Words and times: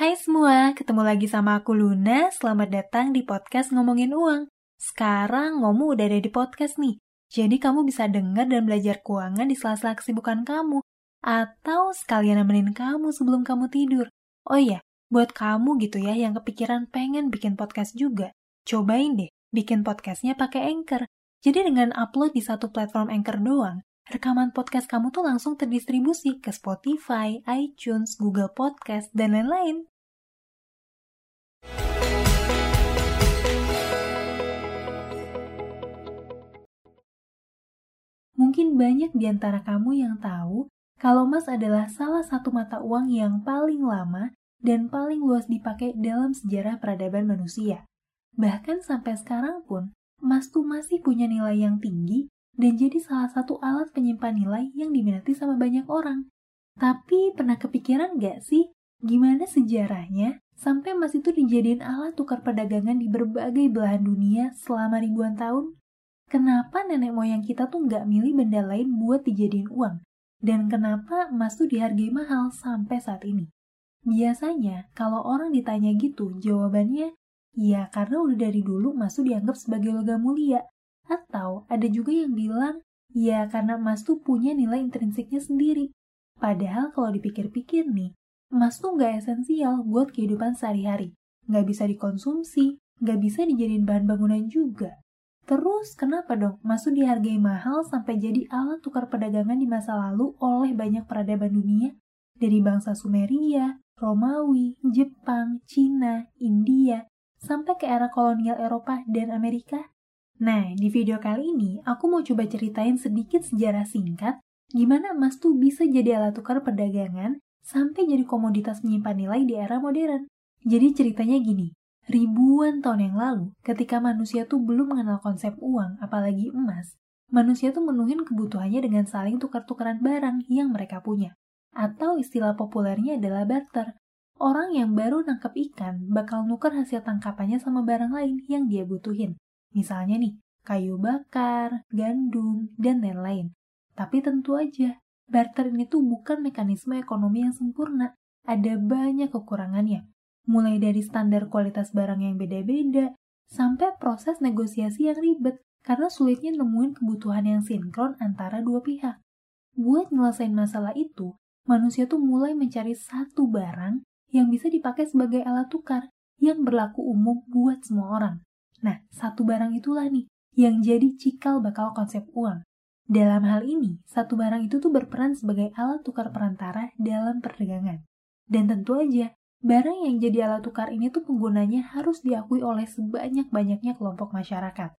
Hai 0.00 0.16
semua, 0.16 0.72
ketemu 0.72 1.04
lagi 1.04 1.28
sama 1.28 1.60
aku 1.60 1.76
Luna. 1.76 2.32
Selamat 2.32 2.72
datang 2.72 3.12
di 3.12 3.20
podcast 3.20 3.68
Ngomongin 3.68 4.16
Uang. 4.16 4.48
Sekarang 4.80 5.60
Ngomu 5.60 5.92
udah 5.92 6.08
ada 6.08 6.16
di 6.16 6.32
podcast 6.32 6.80
nih. 6.80 6.96
Jadi 7.28 7.60
kamu 7.60 7.84
bisa 7.84 8.08
dengar 8.08 8.48
dan 8.48 8.64
belajar 8.64 9.04
keuangan 9.04 9.44
di 9.44 9.52
sela-sela 9.52 9.92
kesibukan 9.92 10.40
kamu. 10.48 10.80
Atau 11.20 11.92
sekalian 11.92 12.40
nemenin 12.40 12.72
kamu 12.72 13.12
sebelum 13.12 13.44
kamu 13.44 13.68
tidur. 13.68 14.08
Oh 14.48 14.56
iya, 14.56 14.80
buat 15.12 15.36
kamu 15.36 15.76
gitu 15.84 16.00
ya 16.00 16.16
yang 16.16 16.32
kepikiran 16.32 16.88
pengen 16.88 17.28
bikin 17.28 17.60
podcast 17.60 17.92
juga. 17.92 18.32
Cobain 18.64 19.20
deh, 19.20 19.28
bikin 19.52 19.84
podcastnya 19.84 20.32
pakai 20.32 20.64
Anchor. 20.72 21.04
Jadi 21.44 21.68
dengan 21.68 21.92
upload 21.92 22.32
di 22.32 22.40
satu 22.40 22.72
platform 22.72 23.12
Anchor 23.12 23.36
doang, 23.36 23.84
rekaman 24.08 24.56
podcast 24.56 24.88
kamu 24.88 25.12
tuh 25.12 25.28
langsung 25.28 25.60
terdistribusi 25.60 26.40
ke 26.40 26.56
Spotify, 26.56 27.44
iTunes, 27.44 28.16
Google 28.16 28.48
Podcast, 28.48 29.12
dan 29.12 29.36
lain-lain. 29.36 29.89
Mungkin 38.60 38.76
banyak 38.76 39.12
di 39.16 39.24
antara 39.24 39.64
kamu 39.64 40.04
yang 40.04 40.20
tahu 40.20 40.68
kalau 41.00 41.24
emas 41.24 41.48
adalah 41.48 41.88
salah 41.88 42.20
satu 42.20 42.52
mata 42.52 42.76
uang 42.76 43.08
yang 43.08 43.40
paling 43.40 43.80
lama 43.80 44.36
dan 44.60 44.84
paling 44.84 45.24
luas 45.24 45.48
dipakai 45.48 45.96
dalam 45.96 46.36
sejarah 46.36 46.76
peradaban 46.76 47.24
manusia. 47.24 47.88
Bahkan 48.36 48.84
sampai 48.84 49.16
sekarang 49.16 49.64
pun, 49.64 49.96
emas 50.20 50.52
tuh 50.52 50.60
masih 50.60 51.00
punya 51.00 51.24
nilai 51.24 51.56
yang 51.56 51.80
tinggi 51.80 52.28
dan 52.52 52.76
jadi 52.76 53.00
salah 53.00 53.32
satu 53.32 53.56
alat 53.64 53.96
penyimpan 53.96 54.36
nilai 54.36 54.68
yang 54.76 54.92
diminati 54.92 55.32
sama 55.32 55.56
banyak 55.56 55.88
orang. 55.88 56.28
Tapi 56.76 57.32
pernah 57.32 57.56
kepikiran 57.56 58.20
gak 58.20 58.44
sih 58.44 58.68
gimana 59.00 59.48
sejarahnya 59.48 60.36
sampai 60.60 60.92
emas 60.92 61.16
itu 61.16 61.32
dijadiin 61.32 61.80
alat 61.80 62.12
tukar 62.12 62.44
perdagangan 62.44 63.00
di 63.00 63.08
berbagai 63.08 63.72
belahan 63.72 64.04
dunia 64.04 64.52
selama 64.52 65.00
ribuan 65.00 65.32
tahun? 65.32 65.79
Kenapa 66.30 66.86
nenek 66.86 67.10
moyang 67.10 67.42
kita 67.42 67.66
tuh 67.66 67.90
nggak 67.90 68.06
milih 68.06 68.38
benda 68.38 68.62
lain 68.62 69.02
buat 69.02 69.26
dijadiin 69.26 69.66
uang? 69.66 69.98
Dan 70.38 70.70
kenapa 70.70 71.26
emas 71.26 71.58
tuh 71.58 71.66
dihargai 71.66 72.14
mahal 72.14 72.54
sampai 72.54 73.02
saat 73.02 73.26
ini? 73.26 73.50
Biasanya, 74.06 74.94
kalau 74.94 75.26
orang 75.26 75.50
ditanya 75.50 75.90
gitu, 75.98 76.38
jawabannya, 76.38 77.18
ya 77.58 77.90
karena 77.90 78.22
udah 78.22 78.46
dari 78.46 78.62
dulu 78.62 78.94
emas 78.94 79.18
tuh 79.18 79.26
dianggap 79.26 79.58
sebagai 79.58 79.90
logam 79.90 80.22
mulia. 80.22 80.62
Atau 81.10 81.66
ada 81.66 81.90
juga 81.90 82.14
yang 82.14 82.38
bilang, 82.38 82.78
ya 83.10 83.50
karena 83.50 83.74
emas 83.74 84.06
tuh 84.06 84.22
punya 84.22 84.54
nilai 84.54 84.78
intrinsiknya 84.78 85.42
sendiri. 85.42 85.90
Padahal 86.38 86.94
kalau 86.94 87.10
dipikir-pikir 87.10 87.90
nih, 87.90 88.14
emas 88.54 88.78
tuh 88.78 88.94
nggak 88.94 89.18
esensial 89.18 89.82
buat 89.82 90.14
kehidupan 90.14 90.54
sehari-hari. 90.54 91.10
Nggak 91.50 91.74
bisa 91.74 91.90
dikonsumsi, 91.90 92.78
nggak 93.02 93.18
bisa 93.18 93.42
dijadiin 93.42 93.82
bahan 93.82 94.06
bangunan 94.06 94.46
juga. 94.46 94.94
Terus 95.50 95.98
kenapa 95.98 96.38
dong 96.38 96.62
masuk 96.62 96.94
dihargai 96.94 97.34
mahal 97.42 97.82
sampai 97.82 98.22
jadi 98.22 98.46
alat 98.54 98.86
tukar 98.86 99.10
perdagangan 99.10 99.58
di 99.58 99.66
masa 99.66 99.98
lalu 99.98 100.30
oleh 100.38 100.70
banyak 100.70 101.10
peradaban 101.10 101.50
dunia? 101.50 101.90
Dari 102.38 102.62
bangsa 102.62 102.94
Sumeria, 102.94 103.82
Romawi, 103.98 104.78
Jepang, 104.94 105.58
Cina, 105.66 106.30
India, 106.38 107.10
sampai 107.42 107.74
ke 107.82 107.90
era 107.90 108.06
kolonial 108.14 108.62
Eropa 108.62 109.02
dan 109.10 109.34
Amerika? 109.34 109.90
Nah, 110.38 110.70
di 110.78 110.86
video 110.86 111.18
kali 111.18 111.50
ini 111.50 111.82
aku 111.82 112.06
mau 112.06 112.22
coba 112.22 112.46
ceritain 112.46 112.94
sedikit 112.94 113.42
sejarah 113.42 113.90
singkat 113.90 114.38
gimana 114.70 115.18
emas 115.18 115.42
tuh 115.42 115.58
bisa 115.58 115.82
jadi 115.82 116.22
alat 116.22 116.38
tukar 116.38 116.62
perdagangan 116.62 117.42
sampai 117.66 118.06
jadi 118.06 118.22
komoditas 118.22 118.86
menyimpan 118.86 119.18
nilai 119.18 119.42
di 119.42 119.58
era 119.58 119.82
modern. 119.82 120.30
Jadi 120.62 120.94
ceritanya 120.94 121.42
gini, 121.42 121.74
ribuan 122.10 122.82
tahun 122.82 123.10
yang 123.10 123.16
lalu, 123.16 123.44
ketika 123.62 124.02
manusia 124.02 124.42
tuh 124.42 124.58
belum 124.58 124.92
mengenal 124.92 125.22
konsep 125.22 125.54
uang, 125.62 126.02
apalagi 126.02 126.50
emas, 126.50 126.98
manusia 127.30 127.70
tuh 127.70 127.86
menuhin 127.86 128.26
kebutuhannya 128.26 128.82
dengan 128.82 129.06
saling 129.06 129.38
tukar-tukaran 129.38 130.02
barang 130.02 130.44
yang 130.50 130.74
mereka 130.74 130.98
punya. 130.98 131.38
Atau 131.70 132.18
istilah 132.18 132.58
populernya 132.58 133.22
adalah 133.22 133.46
barter. 133.46 133.94
Orang 134.42 134.74
yang 134.74 134.98
baru 134.98 135.22
nangkep 135.22 135.54
ikan 135.70 136.10
bakal 136.10 136.42
nuker 136.42 136.74
hasil 136.74 137.06
tangkapannya 137.06 137.62
sama 137.62 137.86
barang 137.86 138.10
lain 138.10 138.42
yang 138.50 138.66
dia 138.66 138.82
butuhin. 138.82 139.38
Misalnya 139.70 140.18
nih, 140.18 140.34
kayu 140.66 140.98
bakar, 140.98 141.86
gandum, 141.94 142.74
dan 142.74 143.04
lain-lain. 143.04 143.54
Tapi 143.94 144.18
tentu 144.18 144.58
aja, 144.58 144.98
barter 145.30 145.70
ini 145.70 145.86
tuh 145.86 146.02
bukan 146.02 146.42
mekanisme 146.42 146.98
ekonomi 146.98 147.46
yang 147.46 147.54
sempurna. 147.54 148.18
Ada 148.48 148.80
banyak 148.80 149.30
kekurangannya 149.30 150.10
mulai 150.50 150.82
dari 150.82 150.98
standar 150.98 151.46
kualitas 151.46 151.94
barang 151.94 152.18
yang 152.26 152.34
beda-beda, 152.34 153.14
sampai 153.46 153.94
proses 154.02 154.42
negosiasi 154.42 155.06
yang 155.06 155.22
ribet 155.22 155.62
karena 155.86 156.10
sulitnya 156.10 156.50
nemuin 156.58 156.98
kebutuhan 156.98 157.46
yang 157.46 157.62
sinkron 157.62 158.18
antara 158.18 158.58
dua 158.58 158.82
pihak. 158.82 159.22
Buat 159.78 160.10
nyelesain 160.10 160.50
masalah 160.50 160.90
itu, 160.98 161.38
manusia 161.70 162.10
tuh 162.10 162.18
mulai 162.18 162.58
mencari 162.58 162.98
satu 162.98 163.46
barang 163.46 164.02
yang 164.34 164.50
bisa 164.50 164.66
dipakai 164.66 165.06
sebagai 165.06 165.46
alat 165.46 165.70
tukar 165.70 166.10
yang 166.42 166.66
berlaku 166.66 167.06
umum 167.06 167.46
buat 167.46 167.86
semua 167.86 168.18
orang. 168.18 168.36
Nah, 168.82 169.04
satu 169.14 169.46
barang 169.46 169.76
itulah 169.78 170.10
nih 170.10 170.26
yang 170.58 170.82
jadi 170.82 171.14
cikal 171.14 171.62
bakal 171.62 171.94
konsep 171.94 172.26
uang. 172.34 172.66
Dalam 173.10 173.42
hal 173.42 173.66
ini, 173.66 173.98
satu 174.06 174.38
barang 174.38 174.70
itu 174.70 174.78
tuh 174.78 174.90
berperan 174.94 175.34
sebagai 175.34 175.74
alat 175.74 176.02
tukar 176.06 176.30
perantara 176.30 176.94
dalam 176.94 177.42
perdagangan. 177.42 178.06
Dan 178.46 178.70
tentu 178.70 178.98
aja, 178.98 179.34
Barang 179.60 180.08
yang 180.08 180.16
jadi 180.16 180.48
alat 180.48 180.64
tukar 180.64 180.88
ini 180.88 181.12
tuh 181.12 181.20
penggunanya 181.20 181.84
harus 181.92 182.24
diakui 182.24 182.64
oleh 182.64 182.88
sebanyak-banyaknya 182.88 183.92
kelompok 183.92 184.32
masyarakat. 184.32 184.96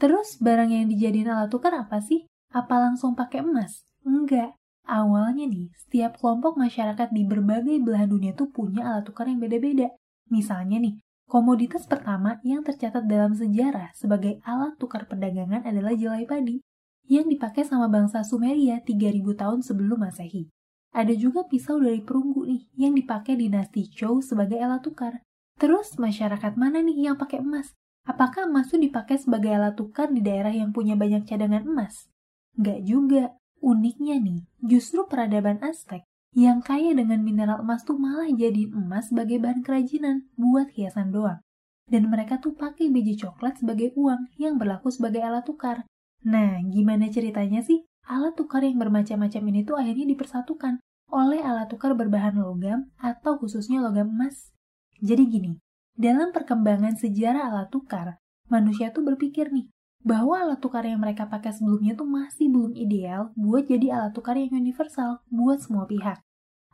Terus 0.00 0.40
barang 0.40 0.72
yang 0.72 0.88
dijadiin 0.88 1.28
alat 1.28 1.52
tukar 1.52 1.76
apa 1.76 2.00
sih? 2.00 2.24
Apa 2.48 2.80
langsung 2.80 3.12
pakai 3.12 3.44
emas? 3.44 3.84
Enggak. 4.08 4.56
Awalnya 4.88 5.44
nih, 5.44 5.68
setiap 5.76 6.16
kelompok 6.16 6.56
masyarakat 6.56 7.12
di 7.12 7.28
berbagai 7.28 7.76
belahan 7.84 8.08
dunia 8.08 8.32
tuh 8.32 8.48
punya 8.48 8.88
alat 8.88 9.04
tukar 9.04 9.28
yang 9.28 9.44
beda-beda. 9.44 9.92
Misalnya 10.32 10.80
nih, 10.80 10.96
komoditas 11.28 11.84
pertama 11.84 12.40
yang 12.40 12.64
tercatat 12.64 13.04
dalam 13.04 13.36
sejarah 13.36 13.92
sebagai 13.92 14.40
alat 14.48 14.80
tukar 14.80 15.04
perdagangan 15.04 15.68
adalah 15.68 15.92
jelai 15.92 16.24
padi, 16.24 16.64
yang 17.04 17.28
dipakai 17.28 17.68
sama 17.68 17.92
bangsa 17.92 18.24
Sumeria 18.24 18.80
3000 18.80 19.20
tahun 19.36 19.60
sebelum 19.60 20.00
Masehi. 20.00 20.48
Ada 20.98 21.14
juga 21.14 21.46
pisau 21.46 21.78
dari 21.78 22.02
perunggu 22.02 22.42
nih 22.42 22.62
yang 22.74 22.90
dipakai 22.98 23.38
dinasti 23.38 23.86
Zhou 23.86 24.18
sebagai 24.18 24.58
alat 24.58 24.82
tukar. 24.82 25.22
Terus 25.54 25.94
masyarakat 25.94 26.58
mana 26.58 26.82
nih 26.82 27.06
yang 27.06 27.14
pakai 27.14 27.38
emas? 27.38 27.70
Apakah 28.02 28.50
emas 28.50 28.66
itu 28.74 28.90
dipakai 28.90 29.14
sebagai 29.14 29.54
alat 29.54 29.78
tukar 29.78 30.10
di 30.10 30.18
daerah 30.18 30.50
yang 30.50 30.74
punya 30.74 30.98
banyak 30.98 31.22
cadangan 31.22 31.62
emas? 31.62 32.10
Nggak 32.58 32.80
juga. 32.82 33.24
Uniknya 33.58 34.22
nih, 34.22 34.46
justru 34.62 35.02
peradaban 35.10 35.58
Aztec 35.66 36.06
yang 36.30 36.62
kaya 36.62 36.94
dengan 36.94 37.22
mineral 37.26 37.62
emas 37.66 37.82
tuh 37.82 37.98
malah 37.98 38.30
jadi 38.30 38.70
emas 38.70 39.10
sebagai 39.10 39.42
bahan 39.42 39.66
kerajinan 39.66 40.30
buat 40.38 40.70
hiasan 40.78 41.10
doang. 41.10 41.42
Dan 41.90 42.06
mereka 42.06 42.38
tuh 42.38 42.54
pakai 42.54 42.86
biji 42.86 43.18
coklat 43.18 43.58
sebagai 43.58 43.90
uang 43.98 44.30
yang 44.38 44.62
berlaku 44.62 44.94
sebagai 44.94 45.26
alat 45.26 45.42
tukar. 45.42 45.82
Nah, 46.22 46.62
gimana 46.70 47.10
ceritanya 47.10 47.62
sih? 47.66 47.82
alat 48.08 48.34
tukar 48.34 48.64
yang 48.64 48.80
bermacam-macam 48.80 49.42
ini 49.52 49.60
tuh 49.68 49.76
akhirnya 49.76 50.08
dipersatukan 50.08 50.80
oleh 51.08 51.40
alat 51.40 51.72
tukar 51.72 51.96
berbahan 51.96 52.36
logam 52.36 52.92
atau 53.00 53.40
khususnya 53.40 53.80
logam 53.80 54.12
emas. 54.12 54.52
Jadi 55.00 55.24
gini, 55.28 55.52
dalam 55.96 56.30
perkembangan 56.30 56.94
sejarah 57.00 57.48
alat 57.48 57.68
tukar, 57.72 58.20
manusia 58.46 58.92
tuh 58.92 59.04
berpikir 59.04 59.50
nih, 59.50 59.68
bahwa 60.04 60.38
alat 60.38 60.60
tukar 60.62 60.86
yang 60.86 61.02
mereka 61.02 61.26
pakai 61.26 61.50
sebelumnya 61.50 61.98
tuh 61.98 62.06
masih 62.06 62.46
belum 62.52 62.72
ideal 62.76 63.34
buat 63.34 63.66
jadi 63.66 63.98
alat 63.98 64.12
tukar 64.14 64.38
yang 64.38 64.54
universal 64.54 65.24
buat 65.32 65.58
semua 65.58 65.88
pihak. 65.88 66.22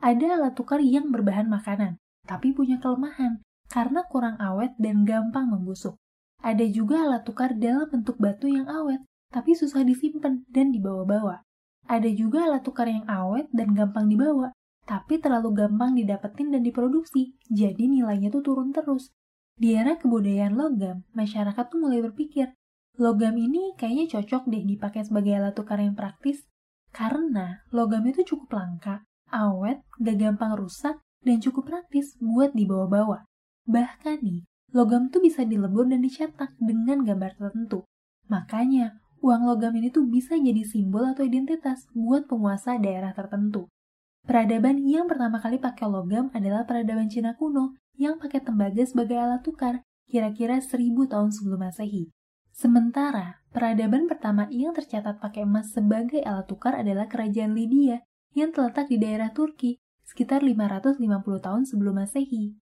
Ada 0.03 0.37
alat 0.37 0.53
tukar 0.53 0.83
yang 0.83 1.09
berbahan 1.09 1.47
makanan, 1.47 1.97
tapi 2.27 2.51
punya 2.51 2.77
kelemahan 2.77 3.41
karena 3.71 4.05
kurang 4.05 4.37
awet 4.37 4.77
dan 4.77 5.07
gampang 5.07 5.49
membusuk. 5.49 5.97
Ada 6.45 6.69
juga 6.69 7.01
alat 7.01 7.25
tukar 7.25 7.57
dalam 7.57 7.89
bentuk 7.89 8.21
batu 8.21 8.45
yang 8.45 8.69
awet, 8.69 9.01
tapi 9.33 9.57
susah 9.57 9.81
disimpan 9.81 10.45
dan 10.51 10.69
dibawa-bawa. 10.69 11.41
Ada 11.85 12.09
juga 12.13 12.49
alat 12.49 12.65
tukar 12.65 12.89
yang 12.89 13.05
awet 13.05 13.45
dan 13.53 13.77
gampang 13.77 14.09
dibawa, 14.09 14.49
tapi 14.85 15.21
terlalu 15.21 15.53
gampang 15.53 15.93
didapetin 15.93 16.49
dan 16.49 16.61
diproduksi, 16.65 17.37
jadi 17.49 17.85
nilainya 17.85 18.33
tuh 18.33 18.41
turun 18.41 18.73
terus. 18.73 19.13
Di 19.57 19.77
era 19.77 19.97
kebudayaan 19.97 20.57
logam, 20.57 21.05
masyarakat 21.13 21.65
tuh 21.69 21.79
mulai 21.79 22.01
berpikir, 22.01 22.53
logam 22.97 23.37
ini 23.37 23.77
kayaknya 23.77 24.17
cocok 24.17 24.49
deh 24.49 24.63
dipakai 24.65 25.05
sebagai 25.05 25.37
alat 25.37 25.53
tukar 25.53 25.77
yang 25.77 25.93
praktis, 25.93 26.43
karena 26.89 27.65
logam 27.69 28.05
itu 28.09 28.25
cukup 28.25 28.57
langka, 28.61 29.05
awet, 29.29 29.81
gak 30.01 30.17
gampang 30.17 30.53
rusak, 30.57 31.01
dan 31.25 31.37
cukup 31.41 31.69
praktis 31.69 32.13
buat 32.21 32.53
dibawa-bawa. 32.53 33.25
Bahkan 33.65 34.21
nih, 34.21 34.45
logam 34.73 35.09
tuh 35.09 35.21
bisa 35.21 35.41
dilebur 35.41 35.89
dan 35.89 36.05
dicetak 36.05 36.53
dengan 36.61 37.01
gambar 37.01 37.33
tertentu. 37.37 37.85
Makanya, 38.29 39.01
uang 39.25 39.41
logam 39.49 39.73
ini 39.73 39.89
tuh 39.89 40.05
bisa 40.05 40.37
jadi 40.37 40.61
simbol 40.61 41.01
atau 41.01 41.25
identitas 41.25 41.89
buat 41.97 42.29
penguasa 42.29 42.77
daerah 42.77 43.09
tertentu. 43.17 43.65
Peradaban 44.21 44.85
yang 44.85 45.09
pertama 45.09 45.41
kali 45.41 45.57
pakai 45.57 45.89
logam 45.89 46.29
adalah 46.37 46.69
peradaban 46.69 47.09
Cina 47.09 47.33
kuno 47.33 47.73
yang 47.97 48.21
pakai 48.21 48.45
tembaga 48.45 48.85
sebagai 48.85 49.17
alat 49.17 49.41
tukar, 49.41 49.81
kira-kira 50.05 50.61
1000 50.61 51.09
tahun 51.09 51.33
sebelum 51.33 51.57
Masehi. 51.57 52.13
Sementara, 52.53 53.41
peradaban 53.49 54.05
pertama 54.05 54.45
yang 54.53 54.77
tercatat 54.77 55.17
pakai 55.17 55.43
emas 55.43 55.73
sebagai 55.73 56.21
alat 56.21 56.45
tukar 56.45 56.77
adalah 56.77 57.09
kerajaan 57.09 57.57
Lydia 57.57 58.05
yang 58.37 58.53
terletak 58.53 58.93
di 58.93 59.01
daerah 59.01 59.33
Turki, 59.33 59.81
sekitar 60.05 60.45
550 60.45 61.01
tahun 61.41 61.65
sebelum 61.65 61.97
Masehi. 61.97 62.53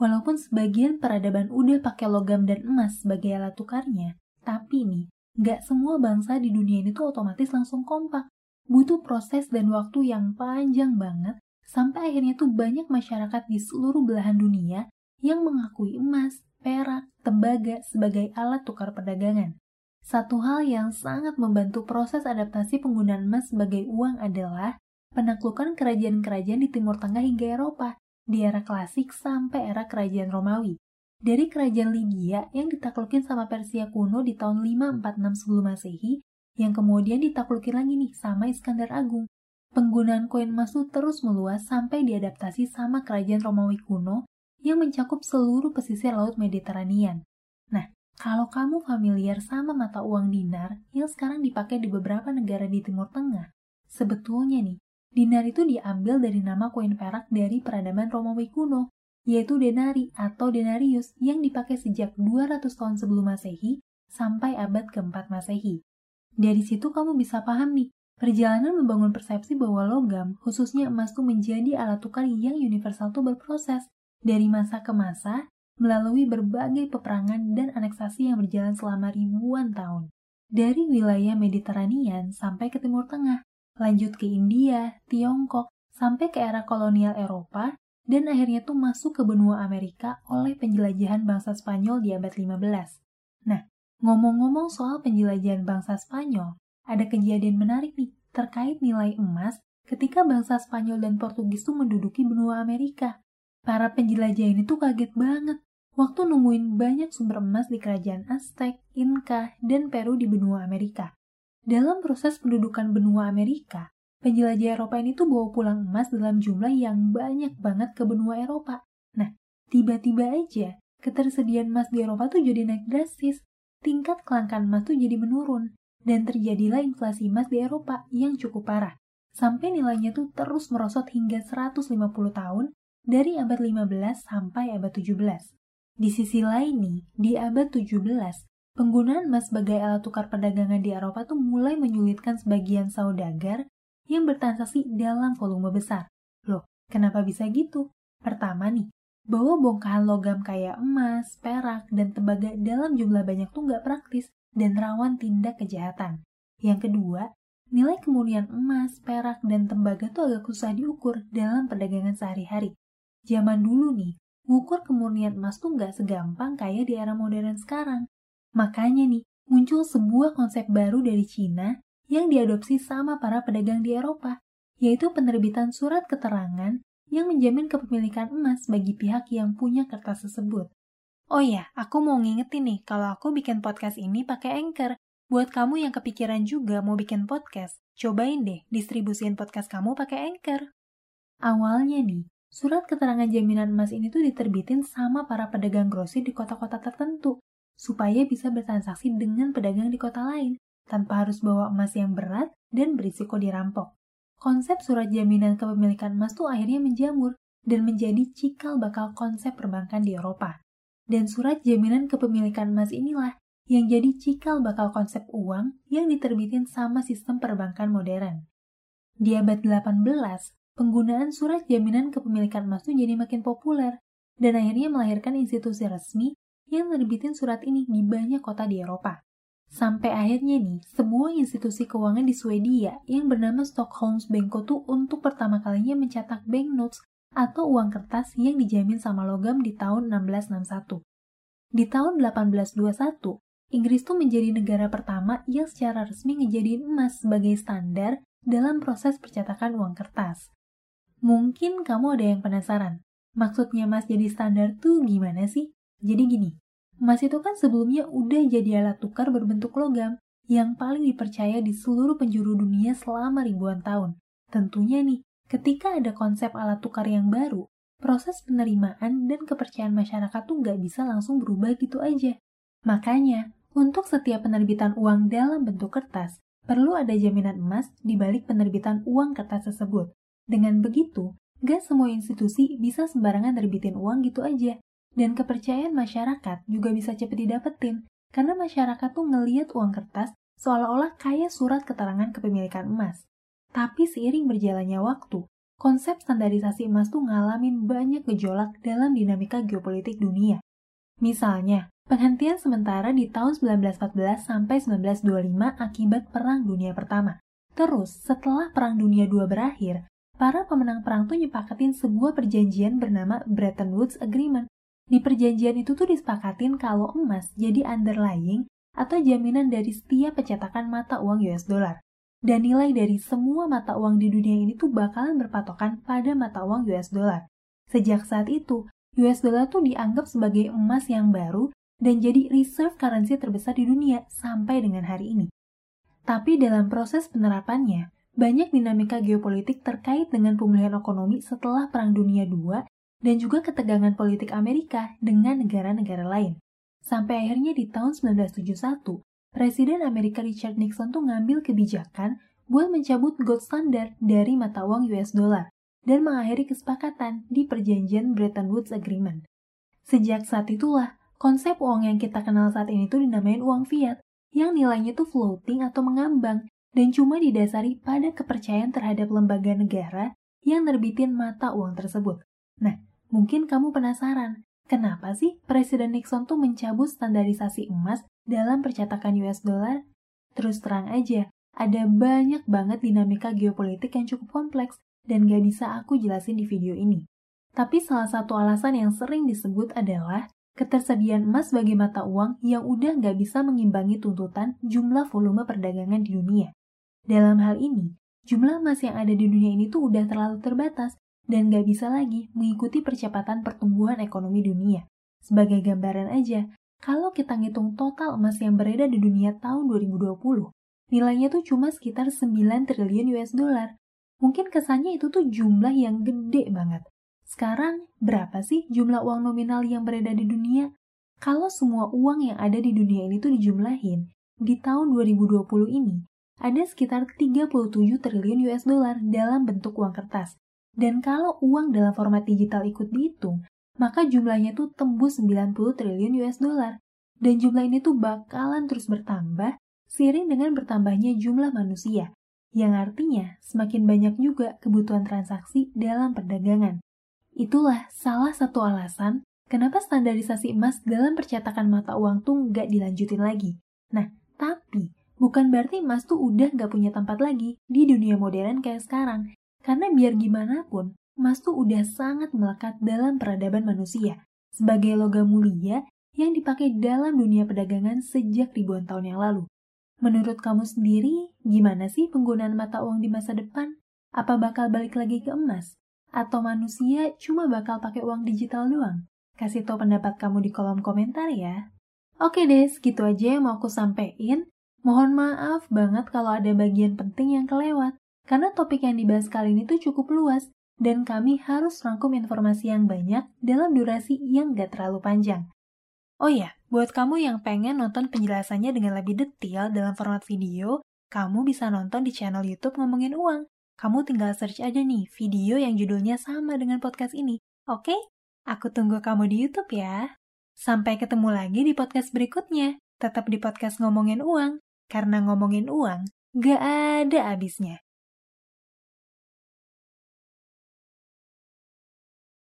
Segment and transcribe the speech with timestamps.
[0.00, 4.16] Walaupun sebagian peradaban udah pakai logam dan emas sebagai alat tukarnya,
[4.46, 5.04] tapi nih,
[5.38, 8.26] nggak semua bangsa di dunia ini tuh otomatis langsung kompak
[8.68, 14.36] butuh proses dan waktu yang panjang banget sampai akhirnya tuh banyak masyarakat di seluruh belahan
[14.36, 14.92] dunia
[15.24, 19.56] yang mengakui emas, perak, tembaga sebagai alat tukar perdagangan.
[20.04, 24.78] Satu hal yang sangat membantu proses adaptasi penggunaan emas sebagai uang adalah
[25.12, 30.80] penaklukan kerajaan-kerajaan di Timur Tengah hingga Eropa, di era klasik sampai era kerajaan Romawi.
[31.18, 36.22] Dari kerajaan Lydia yang ditaklukin sama Persia kuno di tahun 546 sebelum Masehi
[36.54, 39.26] yang kemudian ditaklukin lagi nih sama Iskandar Agung.
[39.74, 44.30] Penggunaan koin emas itu terus meluas sampai diadaptasi sama kerajaan Romawi kuno
[44.62, 47.26] yang mencakup seluruh pesisir Laut Mediteranian.
[47.74, 52.78] Nah, kalau kamu familiar sama mata uang dinar yang sekarang dipakai di beberapa negara di
[52.78, 53.50] Timur Tengah,
[53.90, 54.78] sebetulnya nih,
[55.10, 58.94] dinar itu diambil dari nama koin perak dari peradaban Romawi kuno,
[59.28, 65.84] yaitu denari atau denarius yang dipakai sejak 200 tahun sebelum Masehi sampai abad keempat Masehi.
[66.32, 71.76] Dari situ kamu bisa paham nih, perjalanan membangun persepsi bahwa logam, khususnya emas tuh menjadi
[71.76, 73.84] alat tukar yang universal tuh berproses
[74.24, 75.44] dari masa ke masa
[75.76, 80.08] melalui berbagai peperangan dan aneksasi yang berjalan selama ribuan tahun.
[80.48, 83.44] Dari wilayah Mediteranian sampai ke Timur Tengah,
[83.76, 87.76] lanjut ke India, Tiongkok, sampai ke era kolonial Eropa,
[88.08, 92.56] dan akhirnya tuh masuk ke benua Amerika oleh penjelajahan bangsa Spanyol di abad 15.
[93.44, 93.68] Nah,
[93.98, 96.54] Ngomong-ngomong soal penjelajahan bangsa Spanyol,
[96.86, 99.58] ada kejadian menarik nih terkait nilai emas
[99.90, 103.18] ketika bangsa Spanyol dan Portugis tuh menduduki benua Amerika.
[103.66, 105.58] Para penjelajah ini tuh kaget banget
[105.98, 111.18] waktu nemuin banyak sumber emas di kerajaan Aztec, Inca, dan Peru di benua Amerika.
[111.66, 113.90] Dalam proses pendudukan benua Amerika,
[114.22, 118.82] penjelajah Eropa ini tuh bawa pulang emas dalam jumlah yang banyak banget ke benua Eropa.
[119.14, 119.34] Nah,
[119.70, 123.42] tiba-tiba aja ketersediaan emas di Eropa tuh jadi naik drastis
[123.82, 128.94] tingkat kelangkaan emas tuh jadi menurun dan terjadilah inflasi emas di Eropa yang cukup parah.
[129.34, 131.94] Sampai nilainya tuh terus merosot hingga 150
[132.34, 132.74] tahun
[133.06, 135.14] dari abad 15 sampai abad 17.
[135.98, 138.02] Di sisi lain nih, di abad 17,
[138.74, 143.66] penggunaan emas sebagai alat tukar perdagangan di Eropa tuh mulai menyulitkan sebagian saudagar
[144.08, 146.08] yang bertransaksi dalam volume besar.
[146.48, 147.92] Loh, kenapa bisa gitu?
[148.18, 148.88] Pertama nih,
[149.28, 154.72] bahwa bongkahan logam kayak emas, perak, dan tembaga dalam jumlah banyak tuh nggak praktis dan
[154.74, 156.24] rawan tindak kejahatan.
[156.58, 157.36] Yang kedua,
[157.68, 162.72] nilai kemurnian emas, perak, dan tembaga tuh agak susah diukur dalam perdagangan sehari-hari.
[163.28, 164.16] Zaman dulu nih,
[164.48, 168.08] ngukur kemurnian emas tuh nggak segampang kayak di era modern sekarang.
[168.56, 169.22] Makanya nih,
[169.52, 171.76] muncul sebuah konsep baru dari Cina
[172.08, 174.40] yang diadopsi sama para pedagang di Eropa,
[174.80, 180.72] yaitu penerbitan surat keterangan yang menjamin kepemilikan emas bagi pihak yang punya kertas tersebut.
[181.28, 184.96] Oh ya, aku mau ngingetin nih kalau aku bikin podcast ini pakai Anchor.
[185.28, 190.72] Buat kamu yang kepikiran juga mau bikin podcast, cobain deh distribusiin podcast kamu pakai Anchor.
[191.44, 196.80] Awalnya nih, surat keterangan jaminan emas ini tuh diterbitin sama para pedagang grosir di kota-kota
[196.80, 197.44] tertentu,
[197.76, 200.56] supaya bisa bertransaksi dengan pedagang di kota lain,
[200.88, 203.98] tanpa harus bawa emas yang berat dan berisiko dirampok
[204.38, 207.34] konsep surat jaminan kepemilikan emas tuh akhirnya menjamur
[207.66, 210.62] dan menjadi cikal bakal konsep perbankan di Eropa.
[211.04, 213.34] Dan surat jaminan kepemilikan emas inilah
[213.68, 218.46] yang jadi cikal bakal konsep uang yang diterbitin sama sistem perbankan modern.
[219.18, 220.06] Di abad 18,
[220.78, 223.98] penggunaan surat jaminan kepemilikan emas tuh jadi makin populer
[224.38, 226.38] dan akhirnya melahirkan institusi resmi
[226.70, 229.18] yang nerbitin surat ini di banyak kota di Eropa.
[229.68, 235.60] Sampai akhirnya nih, sebuah institusi keuangan di Swedia yang bernama Stockholms Banko tuh untuk pertama
[235.60, 237.04] kalinya mencetak banknotes
[237.36, 241.04] atau uang kertas yang dijamin sama logam di tahun 1661.
[241.68, 242.80] Di tahun 1821,
[243.68, 249.76] Inggris tuh menjadi negara pertama yang secara resmi ngejadiin emas sebagai standar dalam proses percetakan
[249.76, 250.48] uang kertas.
[251.20, 253.04] Mungkin kamu ada yang penasaran,
[253.36, 255.68] maksudnya emas jadi standar tuh gimana sih?
[256.00, 256.50] Jadi gini,
[256.98, 260.18] Emas itu kan sebelumnya udah jadi alat tukar berbentuk logam
[260.50, 264.18] yang paling dipercaya di seluruh penjuru dunia selama ribuan tahun.
[264.50, 267.68] Tentunya nih, ketika ada konsep alat tukar yang baru,
[268.02, 272.34] proses penerimaan dan kepercayaan masyarakat tuh nggak bisa langsung berubah gitu aja.
[272.82, 279.04] Makanya, untuk setiap penerbitan uang dalam bentuk kertas, perlu ada jaminan emas di balik penerbitan
[279.04, 280.10] uang kertas tersebut.
[280.48, 284.80] Dengan begitu, gak semua institusi bisa sembarangan terbitin uang gitu aja.
[285.18, 290.30] Dan kepercayaan masyarakat juga bisa cepet didapetin, karena masyarakat tuh ngeliat uang kertas
[290.62, 293.26] seolah-olah kayak surat keterangan kepemilikan emas.
[293.74, 295.42] Tapi seiring berjalannya waktu,
[295.74, 300.62] konsep standarisasi emas tuh ngalamin banyak gejolak dalam dinamika geopolitik dunia.
[301.18, 307.42] Misalnya, penghentian sementara di tahun 1914 sampai 1925 akibat Perang Dunia Pertama.
[307.74, 310.06] Terus, setelah Perang Dunia II berakhir,
[310.38, 314.70] para pemenang perang tuh nyepakatin sebuah perjanjian bernama Bretton Woods Agreement.
[315.08, 321.16] Di perjanjian itu tuh disepakatin kalau emas jadi underlying atau jaminan dari setiap pencetakan mata
[321.24, 322.04] uang US dollar.
[322.44, 326.84] Dan nilai dari semua mata uang di dunia ini tuh bakalan berpatokan pada mata uang
[326.92, 327.48] US dollar.
[327.88, 328.84] Sejak saat itu,
[329.16, 334.28] US dollar tuh dianggap sebagai emas yang baru dan jadi reserve currency terbesar di dunia
[334.28, 335.46] sampai dengan hari ini.
[336.28, 342.86] Tapi dalam proses penerapannya, banyak dinamika geopolitik terkait dengan pemulihan ekonomi setelah Perang Dunia II
[343.18, 346.58] dan juga ketegangan politik Amerika dengan negara-negara lain.
[347.02, 352.36] Sampai akhirnya di tahun 1971, Presiden Amerika Richard Nixon tuh ngambil kebijakan
[352.68, 355.72] buat mencabut gold standard dari mata uang US dollar
[356.04, 359.48] dan mengakhiri kesepakatan di perjanjian Bretton Woods Agreement.
[360.04, 364.20] Sejak saat itulah, konsep uang yang kita kenal saat ini tuh dinamain uang fiat,
[364.52, 370.84] yang nilainya tuh floating atau mengambang dan cuma didasari pada kepercayaan terhadap lembaga negara yang
[370.84, 372.40] nerbitin mata uang tersebut.
[372.80, 379.60] Nah, mungkin kamu penasaran, kenapa sih Presiden Nixon tuh mencabut standarisasi emas dalam percetakan US
[379.64, 380.04] dollar?
[380.56, 386.18] Terus terang aja, ada banyak banget dinamika geopolitik yang cukup kompleks dan gak bisa aku
[386.18, 387.28] jelasin di video ini.
[387.76, 393.14] Tapi salah satu alasan yang sering disebut adalah ketersediaan emas sebagai mata uang yang udah
[393.22, 396.74] gak bisa mengimbangi tuntutan jumlah volume perdagangan di dunia.
[397.22, 398.16] Dalam hal ini,
[398.48, 401.14] jumlah emas yang ada di dunia ini tuh udah terlalu terbatas
[401.48, 405.08] dan gak bisa lagi mengikuti percepatan pertumbuhan ekonomi dunia.
[405.40, 406.68] Sebagai gambaran aja,
[407.00, 410.70] kalau kita ngitung total emas yang beredar di dunia tahun 2020,
[411.08, 412.52] nilainya tuh cuma sekitar 9
[412.84, 413.96] triliun US dollar.
[414.38, 417.02] Mungkin kesannya itu tuh jumlah yang gede banget.
[417.48, 420.92] Sekarang, berapa sih jumlah uang nominal yang beredar di dunia?
[421.40, 424.28] Kalau semua uang yang ada di dunia ini tuh dijumlahin,
[424.58, 426.26] di tahun 2020 ini,
[426.58, 427.70] ada sekitar 37
[428.18, 430.58] triliun US dollar dalam bentuk uang kertas.
[430.98, 433.62] Dan kalau uang dalam format digital ikut dihitung,
[434.02, 436.98] maka jumlahnya tuh tembus 90 triliun US dollar.
[437.38, 439.78] Dan jumlah ini tuh bakalan terus bertambah
[440.10, 442.34] seiring dengan bertambahnya jumlah manusia,
[442.74, 446.98] yang artinya semakin banyak juga kebutuhan transaksi dalam perdagangan.
[447.54, 453.78] Itulah salah satu alasan kenapa standarisasi emas dalam percetakan mata uang tuh nggak dilanjutin lagi.
[454.10, 459.04] Nah, tapi bukan berarti emas tuh udah nggak punya tempat lagi di dunia modern kayak
[459.04, 459.54] sekarang.
[459.88, 466.04] Karena biar gimana pun, emas tuh udah sangat melekat dalam peradaban manusia sebagai logam mulia
[466.36, 469.64] yang dipakai dalam dunia perdagangan sejak ribuan tahun yang lalu.
[470.20, 473.96] Menurut kamu sendiri, gimana sih penggunaan mata uang di masa depan?
[474.36, 475.96] Apa bakal balik lagi ke emas?
[476.36, 479.24] Atau manusia cuma bakal pakai uang digital doang?
[479.56, 481.88] Kasih tau pendapat kamu di kolom komentar ya.
[482.36, 484.68] Oke deh, segitu aja yang mau aku sampein.
[485.00, 489.84] Mohon maaf banget kalau ada bagian penting yang kelewat, karena topik yang dibahas kali ini
[489.84, 495.20] tuh cukup luas, dan kami harus rangkum informasi yang banyak dalam durasi yang gak terlalu
[495.20, 495.68] panjang.
[496.40, 501.68] Oh ya, buat kamu yang pengen nonton penjelasannya dengan lebih detail dalam format video, kamu
[501.68, 503.68] bisa nonton di channel YouTube Ngomongin Uang.
[504.00, 507.60] Kamu tinggal search aja nih video yang judulnya sama dengan podcast ini.
[507.84, 508.16] Oke?
[508.64, 510.38] Aku tunggu kamu di YouTube ya.
[510.78, 512.96] Sampai ketemu lagi di podcast berikutnya.
[513.18, 514.78] Tetap di podcast Ngomongin Uang.
[515.08, 518.04] Karena ngomongin uang, gak ada habisnya.